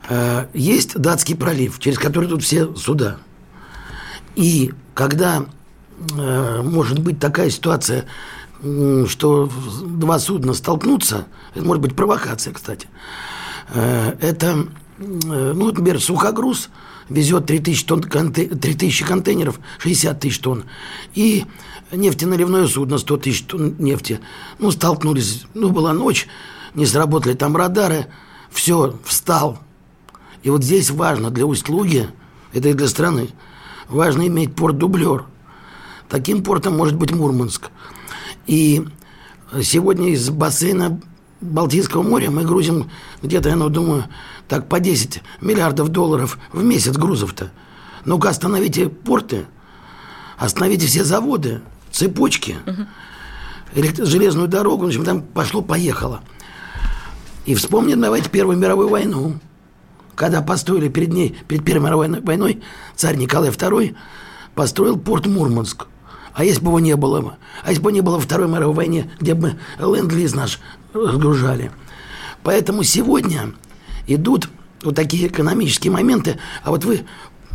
Э, 0.07 0.47
есть 0.53 0.97
датский 0.97 1.35
пролив, 1.35 1.79
через 1.79 1.99
который 1.99 2.29
тут 2.29 2.43
все 2.43 2.73
суда. 2.75 3.17
И 4.37 4.73
когда 4.93 5.45
э, 6.17 6.61
может 6.63 6.99
быть 6.99 7.19
такая 7.19 7.49
ситуация, 7.49 8.05
что 8.61 9.51
два 9.83 10.17
судна 10.17 10.53
столкнутся, 10.53 11.27
это 11.53 11.65
может 11.65 11.81
быть 11.81 11.95
провокация, 11.95 12.53
кстати, 12.53 12.87
э, 13.73 14.15
это, 14.21 14.67
ну, 14.98 15.66
например, 15.66 16.01
сухогруз 16.01 16.70
везет 17.10 17.46
3000, 17.46 17.86
тонн, 17.86 18.01
3000 18.01 19.06
контейнеров, 19.06 19.60
60 19.80 20.20
тысяч 20.20 20.39
тонн, 20.39 20.66
и 21.13 21.46
нефтеналивное 21.92 22.68
судно, 22.68 22.98
100 22.98 23.18
тысяч 23.18 23.44
тонн 23.44 23.75
нефти. 23.80 24.20
Ну, 24.60 24.72
столкнулись, 24.72 25.46
ну, 25.54 25.70
была 25.70 25.94
ночь, 25.94 26.27
не 26.74 26.86
сработали 26.86 27.34
там 27.34 27.56
радары, 27.56 28.08
все, 28.50 28.98
встал. 29.04 29.60
И 30.44 30.50
вот 30.50 30.63
здесь 30.63 30.89
важно 30.92 31.32
для 31.32 31.46
Усть-Луги, 31.46 32.10
это 32.54 32.70
и 32.70 32.74
для 32.74 32.88
страны, 32.88 33.30
важно 33.89 34.27
иметь 34.27 34.56
порт-дублер. 34.56 35.25
Таким 36.10 36.44
портом 36.44 36.77
может 36.77 36.96
быть 36.96 37.12
Мурманск. 37.12 37.70
И 38.46 38.86
сегодня 39.62 40.10
из 40.10 40.30
бассейна 40.30 41.01
Балтийского 41.42 42.01
моря 42.01 42.32
мы 42.32 42.44
грузим 42.44 42.89
где-то, 43.22 43.50
я 43.50 43.56
ну, 43.56 43.70
думаю, 43.70 44.06
так 44.48 44.68
по 44.70 44.80
10 44.80 45.22
миллиардов 45.42 45.89
долларов 45.89 46.38
в 46.51 46.63
месяц 46.63 46.96
грузов-то. 46.96 47.51
Ну-ка 48.06 48.30
остановите 48.30 48.89
порты, 48.89 49.46
остановите 50.38 50.88
все 50.88 51.04
заводы, 51.04 51.62
цепочки, 51.92 52.58
угу. 52.66 54.06
железную 54.06 54.48
дорогу, 54.48 54.86
в 54.86 54.88
общем, 54.88 55.04
там 55.04 55.22
пошло-поехало. 55.22 56.22
И 57.46 57.56
вспомним, 57.56 58.01
давайте, 58.01 58.30
Первую 58.30 58.58
мировую 58.58 58.89
войну. 58.89 59.39
Когда 60.16 60.42
построили 60.42 60.89
перед 60.89 61.13
ней, 61.13 61.38
перед 61.48 61.63
Первой 61.63 61.86
мировой 61.86 62.22
войной, 62.22 62.63
царь 62.96 63.16
Николай 63.18 63.51
II 63.51 63.96
построил 64.56 64.98
порт 64.98 65.27
Мурманск. 65.27 65.88
А 66.34 66.44
если 66.44 66.62
бы 66.62 66.68
его 66.68 66.80
не 66.80 66.96
было, 66.96 67.38
а 67.63 67.70
если 67.70 67.82
бы 67.82 67.92
не 67.92 68.01
было 68.01 68.20
Второй 68.20 68.48
мировой 68.48 68.75
войне, 68.75 69.12
где 69.20 69.34
бы 69.34 69.58
ленд-лиз 69.80 70.36
наш 70.36 70.60
разгружали. 70.94 71.72
Поэтому 72.44 72.84
сегодня 72.84 73.54
идут 74.07 74.49
вот 74.83 74.95
такие 74.95 75.27
экономические 75.27 75.91
моменты. 75.91 76.39
А 76.63 76.71
вот 76.71 76.85
вы 76.85 77.05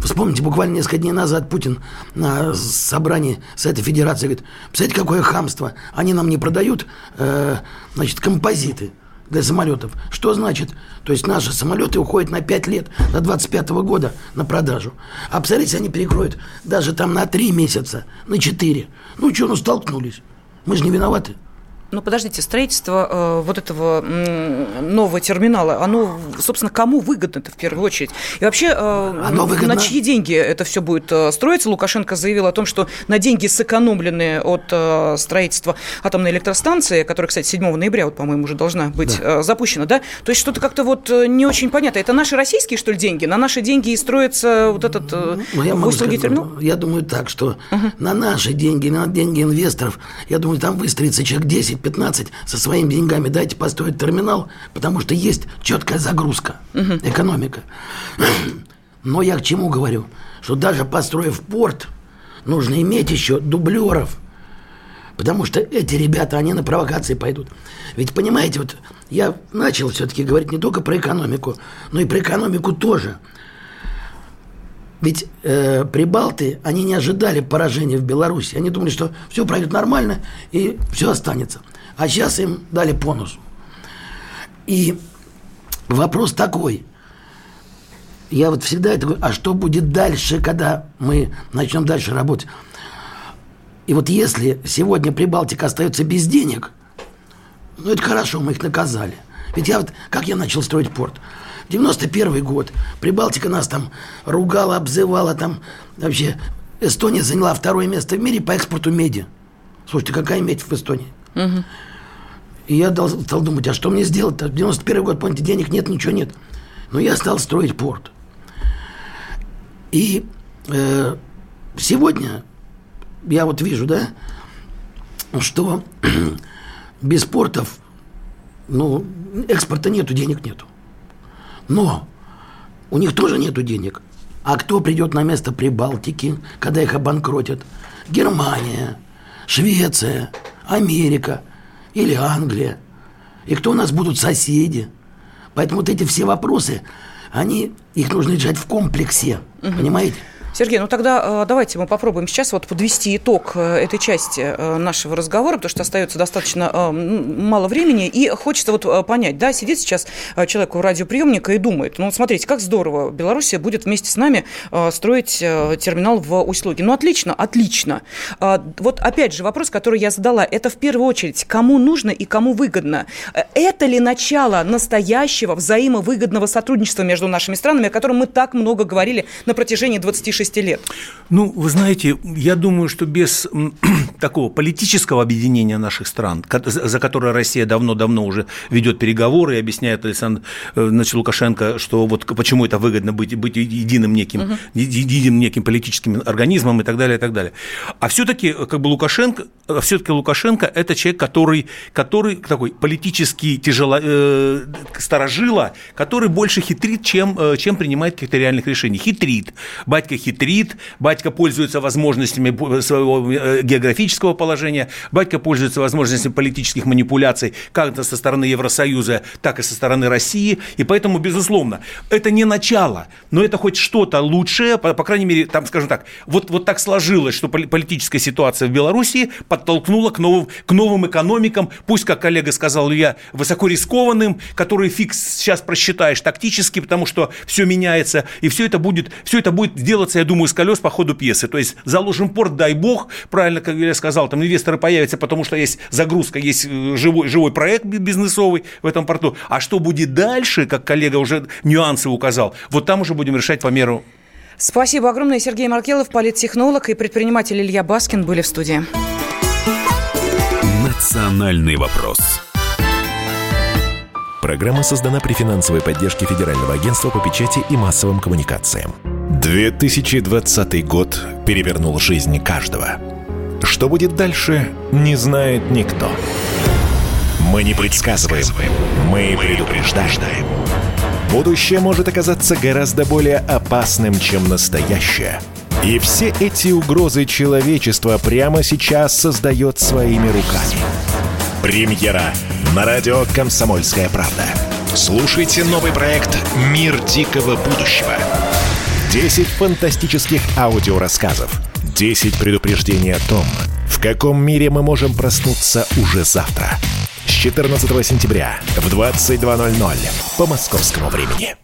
Вспомните, 0.03 0.43
буквально 0.43 0.75
несколько 0.75 0.99
дней 0.99 1.13
назад 1.13 1.49
Путин 1.49 1.81
на 2.17 2.55
собрании 2.55 3.39
Совета 3.55 3.83
Федерации 3.83 4.27
говорит, 4.27 4.45
представляете, 4.69 5.01
какое 5.01 5.23
хамство, 5.23 5.75
они 5.95 6.13
нам 6.13 6.29
не 6.29 6.39
продают, 6.39 6.87
э, 7.19 7.59
значит, 7.95 8.21
композиты. 8.21 8.93
для 9.31 9.43
самолетов. 9.43 9.93
Что 10.11 10.35
значит? 10.35 10.71
То 11.05 11.13
есть 11.13 11.27
наши 11.27 11.55
самолеты 11.55 11.99
уходят 11.99 12.31
на 12.31 12.43
5 12.43 12.67
лет, 12.67 12.91
до 13.15 13.21
25 13.23 13.71
года 13.83 14.13
на 14.35 14.45
продажу. 14.45 14.93
А 15.31 15.39
представляете, 15.39 15.79
они 15.79 15.89
перекроют 15.89 16.37
даже 16.65 16.93
там 16.93 17.15
на 17.15 17.25
3 17.25 17.51
месяца, 17.53 18.05
на 18.27 18.39
4. 18.39 18.89
Ну 19.17 19.35
что, 19.35 19.47
ну 19.47 19.57
столкнулись. 19.57 20.21
Мы 20.67 20.77
же 20.77 20.85
не 20.85 20.91
виноваты. 20.91 21.37
Ну, 21.93 22.01
подождите, 22.01 22.41
строительство 22.41 23.07
э, 23.11 23.43
вот 23.45 23.59
этого 23.59 24.01
нового 24.01 25.21
терминала, 25.21 25.83
оно, 25.85 26.19
собственно, 26.41 26.71
кому 26.71 27.01
выгодно-то 27.01 27.51
в 27.51 27.55
первую 27.55 27.85
очередь? 27.85 28.11
И 28.41 28.45
вообще, 28.47 28.69
э, 28.69 29.23
Оно 29.25 29.47
выгодно- 29.47 29.75
на 29.75 29.77
чьи 29.77 30.01
деньги 30.01 30.35
это 30.35 30.65
все 30.65 30.81
будет 30.81 31.13
э, 31.13 31.31
строиться? 31.33 31.69
Лукашенко 31.69 32.17
заявил 32.17 32.47
о 32.47 32.53
том, 32.53 32.65
что 32.65 32.89
на 33.09 33.19
деньги, 33.19 33.47
сэкономленные 33.47 34.41
от 34.41 35.21
строительства 35.21 35.77
атомной 36.03 36.31
электростанции, 36.31 37.03
которая, 37.03 37.29
кстати, 37.29 37.47
7 37.47 37.77
ноября, 37.77 38.07
вот, 38.07 38.17
по-моему, 38.17 38.45
уже 38.45 38.55
должна 38.55 38.89
быть 38.89 39.19
э, 39.21 39.43
запущена, 39.43 39.85
да? 39.85 40.01
То 40.25 40.31
есть 40.31 40.41
что-то 40.41 40.63
как-то 40.63 40.85
вот 40.85 41.11
не 41.11 41.45
очень 41.45 41.69
понятно. 41.69 41.99
Это 41.99 42.15
наши 42.15 42.37
российские, 42.37 42.79
что 42.79 42.93
ли, 42.93 42.97
деньги? 42.97 43.27
На 43.27 43.37
наши 43.37 43.61
деньги 43.61 43.91
и 43.91 43.97
строится 43.99 44.71
вот 44.73 44.85
этот 44.85 45.13
Ну, 45.53 45.63
я 45.63 45.75
услуги 45.75 46.17
терминал? 46.17 46.59
Я 46.59 46.77
думаю 46.77 47.05
так, 47.05 47.29
что 47.29 47.57
на 47.99 48.15
наши 48.15 48.55
деньги, 48.55 48.89
на 48.89 49.07
деньги 49.07 49.43
инвесторов, 49.43 49.99
я 50.31 50.39
думаю, 50.39 50.59
там 50.59 50.79
выстроится 50.79 51.23
человек 51.23 51.47
10-15 51.83 52.29
со 52.47 52.59
своими 52.59 52.91
деньгами. 52.95 53.29
Дайте 53.29 53.57
построить 53.57 53.99
терминал, 53.99 54.49
потому 54.75 55.01
что 55.01 55.15
есть 55.15 55.45
четкая 55.63 55.99
загрузка, 55.99 56.57
экономика. 56.75 57.61
Но 59.05 59.23
я 59.23 59.37
к 59.37 59.43
чему 59.43 59.69
говорю? 59.69 60.07
Что 60.41 60.55
даже 60.55 60.85
построив 60.85 61.41
порт, 61.41 61.89
нужно 62.45 62.81
иметь 62.81 63.11
еще 63.11 63.41
дублеров. 63.41 64.19
Потому 65.17 65.45
что 65.45 65.61
эти 65.61 65.95
ребята, 65.95 66.39
они 66.39 66.53
на 66.53 66.63
провокации 66.63 67.15
пойдут. 67.15 67.49
Ведь 67.97 68.13
понимаете, 68.13 68.61
вот 68.61 68.77
я 69.11 69.37
начал 69.53 69.91
все-таки 69.91 70.25
говорить 70.25 70.51
не 70.53 70.59
только 70.59 70.81
про 70.81 70.97
экономику, 70.97 71.57
но 71.93 72.01
и 72.01 72.07
про 72.07 72.19
экономику 72.19 72.73
тоже. 72.73 73.19
Ведь 75.03 75.27
э, 75.43 75.85
прибалты, 75.85 76.61
они 76.63 76.85
не 76.85 76.95
ожидали 76.95 77.41
поражения 77.41 77.99
в 77.99 78.05
Беларуси. 78.05 78.55
Они 78.55 78.71
думали, 78.71 78.89
что 78.89 79.11
все 79.29 79.45
пройдет 79.45 79.73
нормально 79.73 80.21
и 80.53 80.79
все 80.93 81.11
останется. 81.11 81.61
А 81.97 82.09
сейчас 82.09 82.39
им 82.39 82.61
дали 82.71 82.93
по 82.93 83.13
носу. 83.13 83.41
И 84.69 84.97
вопрос 85.89 86.33
такой. 86.33 86.87
Я 88.31 88.51
вот 88.51 88.63
всегда 88.63 88.93
это 88.93 89.07
говорю, 89.07 89.23
а 89.23 89.33
что 89.33 89.55
будет 89.55 89.91
дальше, 89.91 90.41
когда 90.41 90.87
мы 91.01 91.35
начнем 91.53 91.85
дальше 91.85 92.15
работать? 92.15 92.47
И 93.89 93.95
вот 93.95 94.09
если 94.09 94.61
сегодня 94.65 95.11
Прибалтика 95.11 95.67
остается 95.67 96.05
без 96.05 96.29
денег, 96.29 96.71
ну 97.77 97.91
это 97.91 98.03
хорошо, 98.03 98.39
мы 98.39 98.53
их 98.53 98.63
наказали. 98.63 99.17
Ведь 99.57 99.67
я 99.67 99.81
вот, 99.81 99.93
как 100.11 100.29
я 100.29 100.37
начал 100.37 100.63
строить 100.63 100.93
порт? 100.93 101.21
91 101.73 102.45
год. 102.45 102.73
Прибалтика 103.01 103.49
нас 103.49 103.67
там 103.67 103.91
ругала, 104.27 104.77
обзывала 104.77 105.35
там. 105.35 105.61
Вообще, 105.97 106.39
Эстония 106.81 107.23
заняла 107.23 107.55
второе 107.55 107.87
место 107.87 108.17
в 108.17 108.21
мире 108.21 108.41
по 108.41 108.53
экспорту 108.53 108.91
меди. 108.91 109.27
Слушайте, 109.89 110.13
какая 110.13 110.41
медь 110.41 110.63
в 110.63 110.73
Эстонии? 110.73 111.09
И 112.69 112.77
я 112.77 112.91
дал- 112.91 113.09
стал 113.09 113.41
думать, 113.41 113.67
а 113.69 113.75
что 113.75 113.91
мне 113.91 114.05
сделать-то? 114.05 114.49
91 114.49 115.03
год, 115.05 115.19
помните, 115.21 115.43
денег 115.43 115.69
нет, 115.71 115.89
ничего 115.89 116.13
нет. 116.13 116.31
Но 116.93 117.01
я 117.01 117.17
стал 117.17 117.39
строить 117.39 117.77
порт. 117.77 118.13
И 119.91 120.25
э, 120.69 121.17
сегодня 121.77 122.45
я 123.27 123.47
вот 123.47 123.61
вижу, 123.63 123.87
да, 123.87 124.09
что 125.41 125.83
без 127.03 127.25
портов, 127.25 127.79
ну, 128.69 129.05
экспорта 129.49 129.91
нету, 129.91 130.15
денег 130.15 130.45
нету. 130.45 130.67
Но 131.69 132.09
у 132.91 132.99
них 132.99 133.15
тоже 133.15 133.39
нету 133.39 133.63
денег. 133.63 134.03
А 134.45 134.57
кто 134.57 134.81
придет 134.81 135.15
на 135.15 135.23
место 135.23 135.53
Прибалтики, 135.53 136.37
когда 136.59 136.83
их 136.83 136.95
обанкротят? 136.95 137.61
Германия, 138.11 138.99
Швеция, 139.47 140.31
Америка 140.67 141.43
или 141.95 142.15
Англия. 142.15 142.79
И 143.47 143.55
кто 143.55 143.71
у 143.71 143.75
нас 143.75 143.93
будут 143.93 144.19
соседи? 144.19 144.89
Поэтому 145.55 145.81
вот 145.81 145.89
эти 145.89 146.05
все 146.05 146.25
вопросы, 146.25 146.83
они, 147.31 147.73
их 147.95 148.13
нужно 148.13 148.33
решать 148.33 148.57
в 148.57 148.67
комплексе. 148.67 149.41
Понимаете? 149.61 150.17
Сергей, 150.55 150.79
ну 150.79 150.87
тогда 150.87 151.43
э, 151.43 151.47
давайте 151.49 151.79
мы 151.79 151.87
попробуем 151.87 152.29
сейчас 152.29 152.53
вот 152.53 152.67
подвести 152.67 153.17
итог 153.17 153.53
э, 153.55 153.77
этой 153.77 153.99
части 153.99 154.43
э, 154.43 154.77
нашего 154.77 155.17
разговора, 155.17 155.57
потому 155.57 155.71
что 155.71 155.81
остается 155.81 156.19
достаточно 156.19 156.93
мало 156.93 157.69
времени, 157.69 158.07
и 158.07 158.29
хочется 158.29 158.73
вот 158.73 159.07
понять, 159.07 159.39
да, 159.39 159.53
сидит 159.53 159.79
сейчас 159.79 160.07
человек 160.47 160.75
у 160.75 160.83
радиоприемника 160.83 161.53
и 161.53 161.59
думает, 161.59 161.99
ну 161.99 162.11
смотрите, 162.11 162.47
как 162.47 162.61
здорово, 162.61 163.11
Белоруссия 163.11 163.59
будет 163.59 163.87
вместе 163.87 164.11
с 164.11 164.17
нами 164.17 164.45
строить 164.91 165.39
терминал 165.39 166.19
в 166.19 166.43
Усть-Луге. 166.43 166.85
Ну 166.85 166.93
отлично, 166.93 167.33
отлично. 167.33 168.03
А, 168.39 168.63
Вот 168.79 169.01
опять 169.01 169.33
же 169.33 169.45
вопрос, 169.45 169.71
который 169.71 170.01
я 170.01 170.11
задала, 170.11 170.45
это 170.45 170.71
в 170.71 170.77
первую 170.77 171.07
очередь, 171.07 171.45
кому 171.45 171.79
нужно 171.79 172.11
и 172.11 172.25
кому 172.25 172.53
выгодно? 172.53 173.07
Это 173.55 173.87
ли 173.87 174.01
начало 174.01 174.63
настоящего 174.63 175.55
взаимовыгодного 175.55 176.47
сотрудничества 176.47 177.03
между 177.03 177.29
нашими 177.29 177.55
странами, 177.55 177.87
о 177.87 177.91
котором 177.91 178.17
мы 178.17 178.27
так 178.27 178.55
много 178.55 178.85
говорили 178.85 179.27
на 179.47 179.55
протяжении 179.55 179.99
26 179.99 180.43
лет? 180.61 180.81
Ну, 181.33 181.51
вы 181.51 181.71
знаете, 181.71 182.19
я 182.25 182.57
думаю, 182.57 182.91
что 182.91 183.07
без 183.07 183.49
такого 184.21 184.51
политического 184.51 185.23
объединения 185.23 185.79
наших 185.79 186.07
стран, 186.07 186.45
за 186.67 187.01
которое 187.01 187.33
Россия 187.33 187.65
давно-давно 187.65 188.27
уже 188.27 188.45
ведет 188.69 188.99
переговоры 188.99 189.57
и 189.57 189.59
объясняет 189.59 190.05
Александр 190.05 190.43
э, 190.75 190.89
значит, 190.89 191.15
Лукашенко, 191.15 191.79
что 191.79 192.07
вот 192.07 192.27
почему 192.27 192.67
это 192.67 192.79
выгодно 192.79 193.15
быть, 193.15 193.35
быть 193.35 193.57
единым 193.57 194.13
неким, 194.13 194.59
е- 194.75 194.85
единым 194.85 195.41
неким 195.41 195.63
политическим 195.63 196.23
организмом 196.27 196.83
и 196.83 196.85
так 196.85 196.99
далее, 196.99 197.17
и 197.17 197.21
так 197.21 197.33
далее. 197.33 197.53
А 197.99 198.09
все-таки 198.09 198.53
как 198.53 198.81
бы 198.81 198.89
Лукашенко, 198.89 199.45
все-таки 199.81 200.13
Лукашенко 200.13 200.67
это 200.67 200.95
человек, 200.95 201.19
который, 201.19 201.67
который 201.95 202.37
такой 202.37 202.73
политический 202.73 203.57
тяжело, 203.57 203.99
э, 204.03 204.67
старожила, 204.99 205.73
который 205.95 206.29
больше 206.29 206.61
хитрит, 206.61 207.03
чем, 207.05 207.39
э, 207.39 207.57
чем 207.57 207.77
принимает 207.77 208.15
каких-то 208.15 208.37
реальных 208.37 208.67
решений. 208.67 208.99
Хитрит. 208.99 209.55
Батька 209.87 210.19
хитрит, 210.19 210.32
батька 210.99 211.31
пользуется 211.31 211.81
возможностями 211.81 212.81
своего 212.81 213.33
э, 213.33 213.63
географического 213.63 214.35
положения, 214.35 214.89
батька 215.11 215.39
пользуется 215.39 215.81
возможностями 215.81 216.33
политических 216.33 216.87
манипуляций 216.87 217.55
как 217.73 218.03
со 218.03 218.17
стороны 218.17 218.45
Евросоюза, 218.45 219.23
так 219.41 219.59
и 219.59 219.63
со 219.63 219.75
стороны 219.75 220.09
России. 220.09 220.59
И 220.77 220.85
поэтому, 220.85 221.19
безусловно, 221.19 221.81
это 222.11 222.31
не 222.31 222.45
начало, 222.45 223.09
но 223.31 223.45
это 223.45 223.57
хоть 223.57 223.77
что-то 223.77 224.21
лучшее, 224.21 224.79
по, 224.79 224.95
по 224.95 225.05
крайней 225.05 225.25
мере, 225.25 225.47
там, 225.47 225.67
скажем 225.67 225.89
так, 225.89 226.05
вот, 226.27 226.51
вот 226.51 226.65
так 226.65 226.81
сложилось, 226.81 227.35
что 227.35 227.49
поли- 227.49 227.67
политическая 227.67 228.19
ситуация 228.19 228.69
в 228.69 228.71
Беларуси 228.71 229.31
подтолкнула 229.49 230.11
к 230.11 230.19
новым, 230.19 230.49
к 230.67 230.73
новым 230.73 231.07
экономикам, 231.07 231.71
пусть, 231.87 232.05
как 232.05 232.21
коллега 232.21 232.53
сказал 232.53 232.91
Илья, 232.91 233.17
высоко 233.33 233.67
рискованным, 233.67 234.41
которые 234.55 234.91
фиг 234.91 235.15
сейчас 235.15 235.61
просчитаешь 235.61 236.21
тактически, 236.21 236.81
потому 236.81 237.07
что 237.07 237.31
все 237.47 237.65
меняется, 237.65 238.25
и 238.41 238.49
все 238.49 238.67
это 238.67 238.79
будет, 238.79 239.11
все 239.25 239.39
это 239.39 239.51
будет 239.51 239.75
делаться, 239.75 240.22
я 240.23 240.25
думаю, 240.25 240.49
с 240.49 240.53
колес 240.53 240.79
по 240.79 240.89
ходу 240.91 241.15
пьесы. 241.15 241.49
То 241.49 241.59
есть 241.59 241.77
заложим 241.85 242.29
порт, 242.29 242.57
дай 242.57 242.75
бог, 242.75 243.09
правильно, 243.31 243.61
как 243.61 243.75
я 243.75 243.95
сказал, 243.95 244.29
там 244.29 244.43
инвесторы 244.43 244.79
появятся, 244.79 245.17
потому 245.17 245.45
что 245.45 245.57
есть 245.57 245.79
загрузка, 245.91 246.39
есть 246.39 246.67
э, 246.69 246.97
живой, 246.97 247.29
живой 247.29 247.53
проект 247.53 247.85
би- 247.85 247.99
бизнесовый 247.99 248.65
в 248.83 248.87
этом 248.87 249.05
порту. 249.05 249.37
А 249.49 249.61
что 249.61 249.79
будет 249.81 250.15
дальше, 250.15 250.67
как 250.67 250.85
коллега 250.85 251.17
уже 251.17 251.47
нюансы 251.65 252.09
указал, 252.09 252.55
вот 252.71 252.87
там 252.87 253.01
уже 253.01 253.15
будем 253.15 253.37
решать 253.37 253.61
по 253.61 253.69
меру 253.69 254.03
Спасибо 254.59 255.11
огромное. 255.11 255.41
Сергей 255.41 255.67
Маркелов, 255.67 256.09
политтехнолог 256.09 256.89
и 256.89 256.95
предприниматель 256.95 257.61
Илья 257.61 257.83
Баскин 257.83 258.25
были 258.25 258.43
в 258.43 258.47
студии. 258.47 258.85
«Национальный 260.87 261.75
вопрос». 261.75 262.52
Программа 264.43 264.83
создана 264.83 265.21
при 265.21 265.35
финансовой 265.35 265.81
поддержке 265.81 266.27
Федерального 266.27 266.75
агентства 266.75 267.11
по 267.11 267.21
печати 267.21 267.61
и 267.71 267.77
массовым 267.77 268.19
коммуникациям. 268.19 268.93
2020 269.41 270.85
год 270.85 271.25
перевернул 271.47 271.97
жизнь 272.01 272.41
каждого. 272.41 272.99
Что 273.63 273.89
будет 273.89 274.17
дальше, 274.17 274.69
не 274.91 275.15
знает 275.15 275.71
никто. 275.71 276.11
Мы 277.53 277.63
не 277.63 277.73
предсказываем, 277.73 278.47
мы 279.13 279.39
предупреждаем. 279.41 280.45
Будущее 281.31 281.79
может 281.79 282.09
оказаться 282.09 282.57
гораздо 282.57 283.05
более 283.05 283.39
опасным, 283.39 284.19
чем 284.19 284.49
настоящее. 284.49 285.41
И 285.85 286.01
все 286.01 286.33
эти 286.41 286.73
угрозы 286.73 287.27
человечества 287.27 288.19
прямо 288.19 288.65
сейчас 288.65 289.17
создает 289.17 289.79
своими 289.79 290.27
руками. 290.27 290.81
Премьера 291.63 292.33
на 292.75 292.87
радио 292.87 293.25
«Комсомольская 293.35 294.09
правда». 294.09 294.45
Слушайте 294.95 295.65
новый 295.65 295.93
проект 295.93 296.37
«Мир 296.71 297.03
дикого 297.05 297.57
будущего». 297.57 298.15
10 299.11 299.47
фантастических 299.47 300.41
аудиорассказов. 300.57 301.53
10 301.97 302.39
предупреждений 302.39 303.13
о 303.13 303.29
том, 303.29 303.45
в 303.87 304.01
каком 304.01 304.43
мире 304.43 304.71
мы 304.71 304.83
можем 304.83 305.15
проснуться 305.15 305.87
уже 305.99 306.25
завтра. 306.25 306.79
С 307.27 307.31
14 307.31 308.07
сентября 308.07 308.59
в 308.77 308.93
22.00 308.93 309.97
по 310.39 310.47
московскому 310.47 311.11
времени. 311.11 311.57